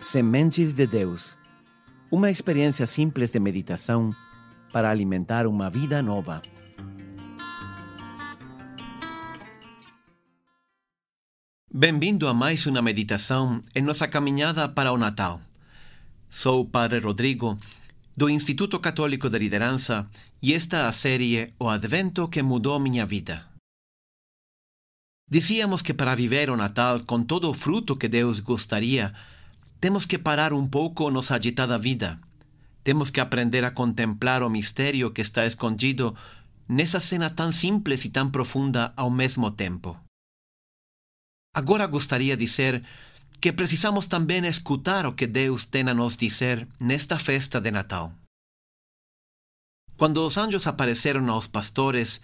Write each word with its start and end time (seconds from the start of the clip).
Sementes 0.00 0.72
de 0.72 0.86
Deus. 0.86 1.36
Uma 2.10 2.30
experiência 2.30 2.86
simples 2.86 3.30
de 3.32 3.38
meditação 3.38 4.10
para 4.72 4.90
alimentar 4.90 5.46
uma 5.46 5.68
vida 5.68 6.02
nova. 6.02 6.40
Bem-vindo 11.72 12.26
a 12.26 12.32
mais 12.32 12.66
uma 12.66 12.80
meditação 12.80 13.62
em 13.74 13.82
nossa 13.82 14.08
caminhada 14.08 14.66
para 14.70 14.90
o 14.90 14.96
Natal. 14.96 15.38
Sou 16.30 16.62
o 16.62 16.66
Padre 16.66 17.00
Rodrigo, 17.00 17.58
do 18.16 18.30
Instituto 18.30 18.80
Católico 18.80 19.28
de 19.28 19.38
Liderança, 19.38 20.08
e 20.42 20.54
esta 20.54 20.78
é 20.78 20.86
a 20.86 20.92
série 20.92 21.52
O 21.58 21.68
Advento 21.68 22.26
que 22.26 22.42
mudou 22.42 22.80
minha 22.80 23.04
vida. 23.04 23.46
Dizíamos 25.28 25.82
que 25.82 25.92
para 25.92 26.14
viver 26.14 26.48
o 26.48 26.56
Natal 26.56 27.00
com 27.00 27.22
todo 27.22 27.50
o 27.50 27.54
fruto 27.54 27.94
que 27.94 28.08
Deus 28.08 28.40
gostaria, 28.40 29.14
temos 29.80 30.04
que 30.04 30.18
parar 30.18 30.52
um 30.52 30.68
pouco 30.68 31.10
nossa 31.10 31.34
agitada 31.34 31.78
vida. 31.78 32.20
Temos 32.84 33.10
que 33.10 33.20
aprender 33.20 33.64
a 33.64 33.70
contemplar 33.70 34.42
o 34.42 34.50
mistério 34.50 35.10
que 35.10 35.22
está 35.22 35.46
escondido 35.46 36.14
nessa 36.68 37.00
cena 37.00 37.30
tão 37.30 37.50
simples 37.50 38.04
e 38.04 38.10
tão 38.10 38.30
profunda 38.30 38.92
ao 38.96 39.10
mesmo 39.10 39.50
tempo. 39.50 39.98
Agora 41.54 41.86
gostaria 41.86 42.36
de 42.36 42.46
que 43.40 43.52
precisamos 43.52 44.06
também 44.06 44.44
escutar 44.46 45.06
o 45.06 45.14
que 45.14 45.26
Deus 45.26 45.64
tem 45.64 45.88
a 45.88 45.94
nos 45.94 46.16
dizer 46.16 46.68
nesta 46.78 47.18
festa 47.18 47.60
de 47.60 47.70
Natal. 47.70 48.12
Quando 49.96 50.24
os 50.24 50.36
anjos 50.36 50.66
apareceram 50.66 51.28
aos 51.30 51.48
pastores, 51.48 52.20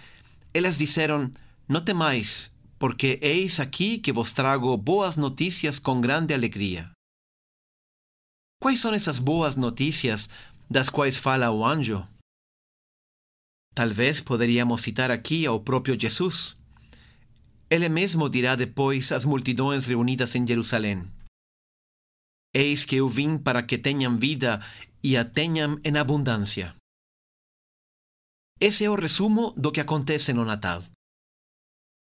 eles 0.52 0.78
disseram: 0.78 1.30
Não 1.68 1.80
temais, 1.80 2.52
porque 2.78 3.18
eis 3.22 3.58
aqui 3.58 3.98
que 3.98 4.12
vos 4.12 4.32
trago 4.32 4.76
boas 4.76 5.16
notícias 5.16 5.78
com 5.78 6.00
grande 6.00 6.32
alegria. 6.32 6.95
Quais 8.60 8.80
são 8.80 8.92
essas 8.94 9.18
boas 9.18 9.54
notícias 9.54 10.28
das 10.68 10.88
quais 10.88 11.16
fala 11.16 11.50
o 11.50 11.64
anjo? 11.64 12.06
Talvez 13.74 14.20
poderíamos 14.20 14.82
citar 14.82 15.10
aqui 15.10 15.46
ao 15.46 15.60
próprio 15.60 16.00
Jesus. 16.00 16.56
Ele 17.68 17.88
mesmo 17.88 18.28
dirá 18.30 18.54
depois 18.54 19.12
às 19.12 19.24
multidões 19.24 19.86
reunidas 19.86 20.34
em 20.34 20.46
Jerusalém: 20.46 21.04
Eis 22.54 22.84
que 22.84 22.96
eu 22.96 23.08
vim 23.08 23.36
para 23.36 23.62
que 23.62 23.76
tenham 23.76 24.16
vida 24.16 24.64
e 25.02 25.16
a 25.16 25.24
tenham 25.24 25.78
em 25.84 25.96
abundância. 25.98 26.74
Esse 28.58 28.84
é 28.84 28.90
o 28.90 28.94
resumo 28.94 29.52
do 29.52 29.70
que 29.70 29.80
acontece 29.80 30.32
no 30.32 30.44
Natal. 30.44 30.82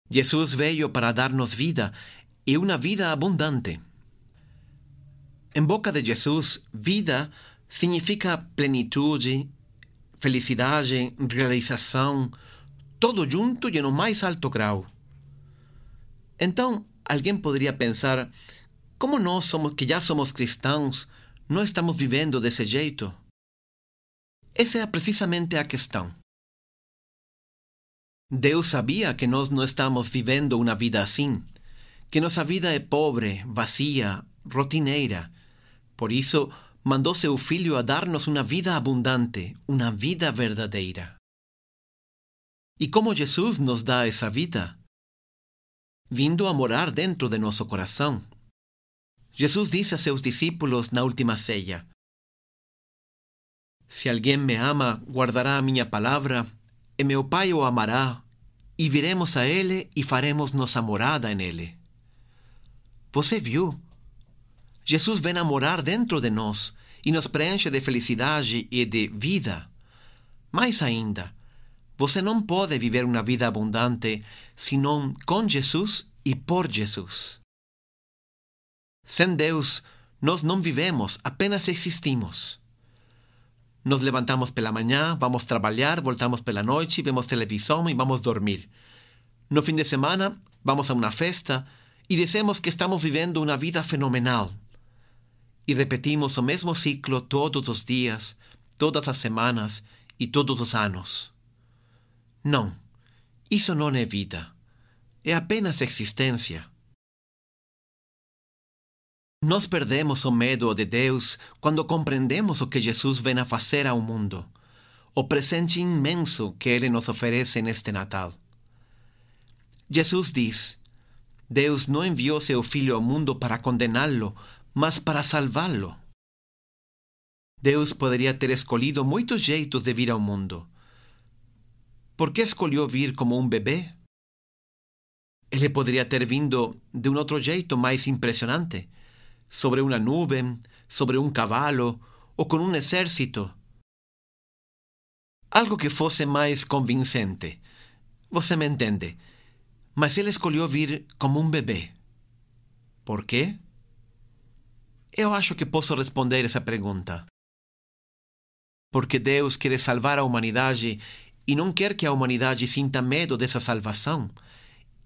Jesus 0.10 0.54
veio 0.54 0.90
para 0.90 1.12
dar-nos 1.12 1.54
vida 1.54 1.94
e 2.48 2.58
uma 2.58 2.78
vida 2.78 3.12
abundante. 3.12 3.82
Em 5.58 5.64
boca 5.64 5.90
de 5.90 6.04
Jesus, 6.04 6.68
vida 6.74 7.32
significa 7.70 8.38
plenitude, 8.38 9.50
felicidade, 10.18 11.14
realização, 11.32 12.30
todo 13.00 13.30
junto 13.30 13.70
e 13.70 13.82
no 13.82 13.90
mais 13.90 14.22
alto 14.22 14.50
grau. 14.50 14.86
Então, 16.38 16.86
alguém 17.08 17.38
poderia 17.38 17.72
pensar: 17.72 18.30
como 19.00 19.18
nós 19.18 19.46
somos, 19.46 19.74
que 19.76 19.88
já 19.88 20.02
somos 20.02 20.34
cristãos, 20.34 21.08
não 21.48 21.64
estamos 21.64 21.96
vivendo 21.96 22.42
desse 22.42 22.66
jeito? 22.66 23.14
Essa 24.54 24.80
é 24.80 24.86
precisamente 24.86 25.56
a 25.56 25.64
questão. 25.64 26.14
Deus 28.30 28.68
sabia 28.68 29.14
que 29.14 29.26
nós 29.26 29.50
não 29.50 29.64
estamos 29.64 30.10
vivendo 30.10 30.60
uma 30.60 30.76
vida 30.76 31.02
assim, 31.02 31.42
que 32.12 32.20
nossa 32.20 32.44
vida 32.44 32.74
é 32.74 32.80
pobre, 32.80 33.42
vazia, 33.48 34.22
rotineira. 34.52 35.32
Por 35.96 36.12
isso, 36.12 36.52
mandou 36.84 37.16
seu 37.16 37.38
Filho 37.38 37.78
a 37.78 37.82
dar-nos 37.82 38.28
uma 38.28 38.44
vida 38.44 38.76
abundante, 38.76 39.56
uma 39.68 39.92
vida 39.92 40.32
verdadeira. 40.32 41.16
E 42.80 42.88
como 42.88 43.16
Jesus 43.16 43.58
nos 43.58 43.82
dá 43.82 44.06
essa 44.06 44.30
vida? 44.30 44.78
Vindo 46.10 46.46
a 46.48 46.54
morar 46.54 46.92
dentro 46.92 47.30
de 47.30 47.38
nosso 47.38 47.66
coração. 47.66 48.22
Jesus 49.32 49.70
disse 49.70 49.96
a 49.96 49.98
seus 49.98 50.22
discípulos 50.22 50.92
na 50.92 51.04
última 51.04 51.38
ceia: 51.38 51.88
Se 53.88 54.10
alguém 54.10 54.38
me 54.38 54.56
ama, 54.56 55.02
guardará 55.08 55.58
a 55.58 55.62
minha 55.62 55.86
palavra, 55.86 56.46
e 56.98 57.04
meu 57.04 57.24
Pai 57.24 57.54
o 57.54 57.64
amará, 57.64 58.22
e 58.78 58.90
viremos 58.90 59.38
a 59.38 59.46
Ele 59.46 59.90
e 59.96 60.04
faremos 60.04 60.52
nossa 60.52 60.82
morada 60.82 61.34
nele. 61.34 61.78
Você 63.12 63.40
viu? 63.40 63.80
Jesus 64.86 65.20
vem 65.20 65.36
a 65.38 65.44
morar 65.44 65.82
dentro 65.82 66.22
de 66.22 66.30
nós 66.30 66.74
e 67.04 67.12
nos 67.12 67.26
preenche 67.26 67.72
de 67.72 67.82
felicidade 67.82 68.68
e 68.70 68.86
de 68.86 69.08
vida. 69.08 69.68
Mais 70.52 70.82
ainda, 70.84 71.34
você 71.98 72.22
não 72.22 72.42
pode 72.42 72.78
viver 72.78 73.04
uma 73.04 73.24
vida 73.24 73.48
abundante 73.48 74.24
senão 74.56 75.14
com 75.26 75.50
Jesus 75.50 76.08
e 76.24 76.36
por 76.36 76.72
Jesus. 76.72 77.40
Sem 79.04 79.36
Deus, 79.36 79.84
nós 80.22 80.44
não 80.44 80.62
vivemos, 80.62 81.20
apenas 81.24 81.68
existimos. 81.68 82.60
Nos 83.84 84.02
levantamos 84.02 84.50
pela 84.50 84.72
manhã, 84.72 85.16
vamos 85.20 85.46
trabalhar, 85.46 86.02
voltamos 86.02 86.42
pela 86.42 86.64
noite, 86.64 87.02
vemos 87.02 87.28
televisão 87.28 87.90
e 87.90 87.94
vamos 87.94 88.22
dormir. 88.22 88.70
No 89.50 89.62
fim 89.62 89.76
de 89.76 89.84
semana, 89.84 90.36
vamos 90.64 90.90
a 90.90 90.94
uma 90.94 91.12
festa 91.12 91.66
e 92.10 92.16
dizemos 92.16 92.60
que 92.60 92.70
estamos 92.70 93.02
vivendo 93.02 93.42
uma 93.42 93.58
vida 93.58 93.84
fenomenal. 93.84 94.52
E 95.68 95.74
repetimos 95.74 96.38
o 96.38 96.44
mesmo 96.44 96.76
ciclo 96.76 97.22
todos 97.22 97.68
os 97.68 97.84
dias, 97.84 98.36
todas 98.78 99.08
as 99.08 99.18
semanas 99.18 99.84
e 100.20 100.28
todos 100.28 100.60
os 100.60 100.76
anos. 100.76 101.32
Não, 102.44 102.76
isso 103.50 103.74
não 103.74 103.90
é 103.90 104.06
vida. 104.06 104.52
É 105.24 105.34
apenas 105.34 105.82
existência. 105.82 106.66
Nós 109.44 109.68
perdemos 109.68 110.26
o 110.26 110.32
medo 110.32 110.74
de 110.74 110.86
Deus 110.86 111.38
quando 111.60 111.86
compreendemos 111.86 112.62
o 112.62 112.68
que 112.68 112.82
Jesus 112.82 113.20
vem 113.20 113.38
a 113.38 113.46
fazer 113.46 113.86
ao 113.86 114.02
mundo, 114.02 114.46
o 115.14 115.24
presente 115.24 115.80
imenso 115.80 116.56
que 116.58 116.70
Ele 116.70 116.90
nos 116.90 117.08
oferece 117.08 117.62
neste 117.62 117.92
Natal. 117.92 118.34
Jesus 119.90 120.32
diz: 120.32 120.80
Deus 121.50 121.86
não 121.86 122.04
enviou 122.04 122.42
seu 122.42 122.64
Filho 122.64 122.96
ao 122.96 123.02
mundo 123.02 123.36
para 123.36 123.60
condená-lo, 123.60 124.36
mas 124.76 125.00
para 125.00 125.24
salvá-lo. 125.24 125.96
Deus 127.62 127.94
poderia 127.94 128.34
ter 128.34 128.50
escolhido 128.50 129.06
muitos 129.06 129.42
jeitos 129.42 129.82
de 129.84 129.94
vir 129.94 130.12
ao 130.12 130.20
mundo. 130.20 130.68
Por 132.18 132.32
que 132.32 132.42
escolheu 132.42 132.86
vir 132.88 133.16
como 133.16 133.40
um 133.40 133.48
bebê? 133.48 133.96
Ele 135.50 135.70
poderia 135.70 136.06
ter 136.06 136.26
vindo 136.26 136.76
de 136.94 137.10
um 137.10 137.16
outro 137.16 137.42
jeito 137.42 137.78
mais 137.78 138.06
impressionante 138.08 138.90
sobre 139.50 139.80
una 139.82 139.98
nube, 139.98 140.60
sobre 140.88 141.18
un 141.18 141.32
cavalo 141.32 142.00
o 142.36 142.46
con 142.46 142.60
un 142.60 142.76
exército. 142.76 143.56
Algo 145.52 145.78
que 145.78 145.90
fosse 145.90 146.26
mais 146.26 146.66
convincente. 146.66 147.62
Você 148.30 148.58
me 148.58 148.66
entende? 148.66 149.18
Mas 149.96 150.18
ele 150.18 150.30
escolheu 150.30 150.68
vir 150.68 151.08
como 151.18 151.40
um 151.40 151.50
bebê. 151.50 151.94
Por 153.06 153.24
quê? 153.24 153.58
Eu 155.18 155.34
acho 155.34 155.56
que 155.56 155.66
posso 155.66 155.96
responder 155.96 156.44
essa 156.44 156.60
pergunta. 156.60 157.26
Porque 158.92 159.18
Deus 159.18 159.56
quer 159.56 159.80
salvar 159.80 160.20
a 160.20 160.24
humanidade 160.26 161.00
e 161.48 161.56
não 161.56 161.72
quer 161.72 161.96
que 161.96 162.06
a 162.06 162.12
humanidade 162.12 162.68
sinta 162.68 163.02
medo 163.02 163.38
dessa 163.38 163.62
salvação. 163.62 164.30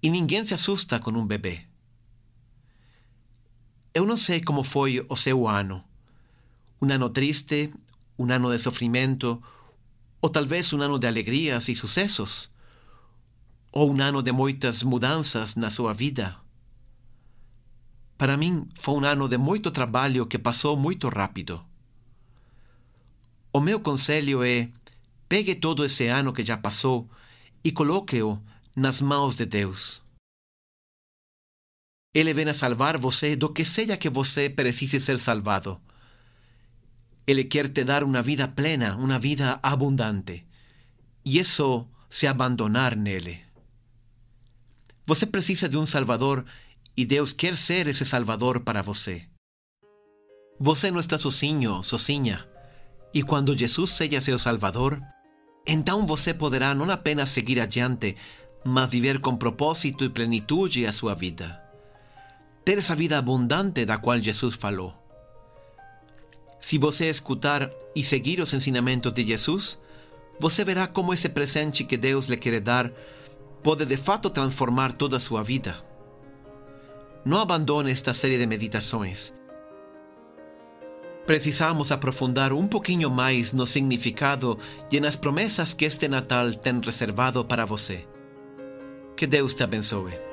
E 0.01 0.09
ninguém 0.09 0.43
se 0.43 0.55
assusta 0.55 0.99
com 0.99 1.11
um 1.11 1.27
bebê. 1.27 1.61
Eu 3.93 4.07
não 4.07 4.17
sei 4.17 4.41
como 4.41 4.63
foi 4.63 5.05
o 5.07 5.15
seu 5.15 5.47
ano. 5.47 5.83
Um 6.81 6.91
ano 6.91 7.09
triste, 7.11 7.71
um 8.17 8.31
ano 8.31 8.49
de 8.51 8.57
sofrimento, 8.57 9.39
ou 10.19 10.29
talvez 10.29 10.73
um 10.73 10.81
ano 10.81 10.97
de 10.97 11.05
alegrias 11.05 11.69
e 11.69 11.75
sucessos, 11.75 12.49
ou 13.71 13.91
um 13.91 14.01
ano 14.01 14.23
de 14.23 14.31
muitas 14.31 14.81
mudanças 14.81 15.55
na 15.55 15.69
sua 15.69 15.93
vida. 15.93 16.35
Para 18.19 18.35
mim, 18.35 18.67
foi 18.75 18.95
um 18.95 19.05
ano 19.05 19.29
de 19.29 19.37
muito 19.37 19.71
trabalho 19.71 20.27
que 20.27 20.37
passou 20.37 20.75
muito 20.75 21.07
rápido. 21.07 21.63
O 23.53 23.61
meu 23.61 23.79
conselho 23.79 24.43
é: 24.43 24.69
pegue 25.29 25.55
todo 25.55 25.85
esse 25.85 26.07
ano 26.07 26.33
que 26.33 26.43
já 26.43 26.57
passou 26.57 27.09
e 27.63 27.71
coloque-o 27.71 28.37
nas 28.75 28.99
mãos 28.99 29.37
de 29.37 29.45
Deus. 29.45 30.01
Ele 32.13 32.33
vem 32.33 32.49
a 32.49 32.53
salvar 32.53 32.97
você 32.97 33.37
do 33.37 33.53
que 33.53 33.63
seja 33.63 33.95
que 33.95 34.09
você 34.09 34.49
precise 34.49 34.99
ser 34.99 35.17
salvado. 35.17 35.79
Ele 37.25 37.45
quer 37.45 37.69
te 37.69 37.85
dar 37.85 38.03
uma 38.03 38.21
vida 38.21 38.49
plena, 38.49 38.97
uma 38.97 39.17
vida 39.17 39.61
abundante. 39.63 40.45
E 41.23 41.39
isso 41.39 41.87
se 42.09 42.27
abandonar 42.27 42.97
nele. 42.97 43.39
Você 45.05 45.25
precisa 45.25 45.69
de 45.69 45.77
um 45.77 45.85
Salvador 45.85 46.43
e 46.99 47.05
Deus 47.05 47.31
quer 47.31 47.55
ser 47.55 47.87
esse 47.87 48.03
Salvador 48.03 48.59
para 48.59 48.81
você. 48.81 49.25
Você 50.59 50.91
não 50.91 50.99
está 50.99 51.17
sozinho, 51.17 51.81
sozinha. 51.81 52.45
E 53.13 53.23
quando 53.23 53.57
Jesus 53.57 53.91
seja 53.91 54.19
seu 54.19 54.37
Salvador, 54.37 55.01
então 55.65 56.05
você 56.05 56.33
poderá 56.33 56.75
não 56.75 56.91
apenas 56.91 57.29
seguir 57.29 57.57
adiante, 57.57 58.17
mas 58.65 58.89
viver 58.89 59.21
com 59.21 59.37
propósito 59.37 60.03
e 60.03 60.09
plenitude 60.09 60.85
a 60.85 60.91
sua 60.91 61.15
vida. 61.15 61.63
Ter 62.65 62.77
essa 62.79 62.97
vida 62.97 63.17
abundante 63.17 63.85
da 63.85 63.97
qual 63.97 64.19
Jesus 64.19 64.55
falou. 64.55 64.93
Se 66.59 66.77
você 66.77 67.09
escutar 67.09 67.71
e 67.95 68.03
seguir 68.03 68.41
os 68.41 68.53
ensinamentos 68.53 69.13
de 69.13 69.25
Jesus, 69.25 69.79
você 70.37 70.65
verá 70.65 70.85
como 70.85 71.13
esse 71.13 71.29
presente 71.29 71.85
que 71.85 71.95
Deus 71.95 72.25
lhe 72.25 72.35
quer 72.35 72.59
dar 72.59 72.91
pode 73.63 73.85
de 73.85 73.95
fato 73.95 74.29
transformar 74.29 74.91
toda 74.91 75.15
a 75.15 75.21
sua 75.21 75.43
vida. 75.43 75.87
Não 77.25 77.39
abandone 77.39 77.91
esta 77.91 78.13
série 78.13 78.37
de 78.37 78.47
meditações. 78.47 79.33
Precisamos 81.25 81.91
aprofundar 81.91 82.51
um 82.53 82.67
pouquinho 82.67 83.09
mais 83.11 83.53
no 83.53 83.67
significado 83.67 84.57
e 84.91 84.99
nas 84.99 85.15
promessas 85.15 85.73
que 85.73 85.85
este 85.85 86.07
Natal 86.07 86.53
tem 86.53 86.79
reservado 86.79 87.43
para 87.45 87.65
você. 87.65 88.07
Que 89.15 89.27
Deus 89.27 89.53
te 89.53 89.63
abençoe. 89.63 90.28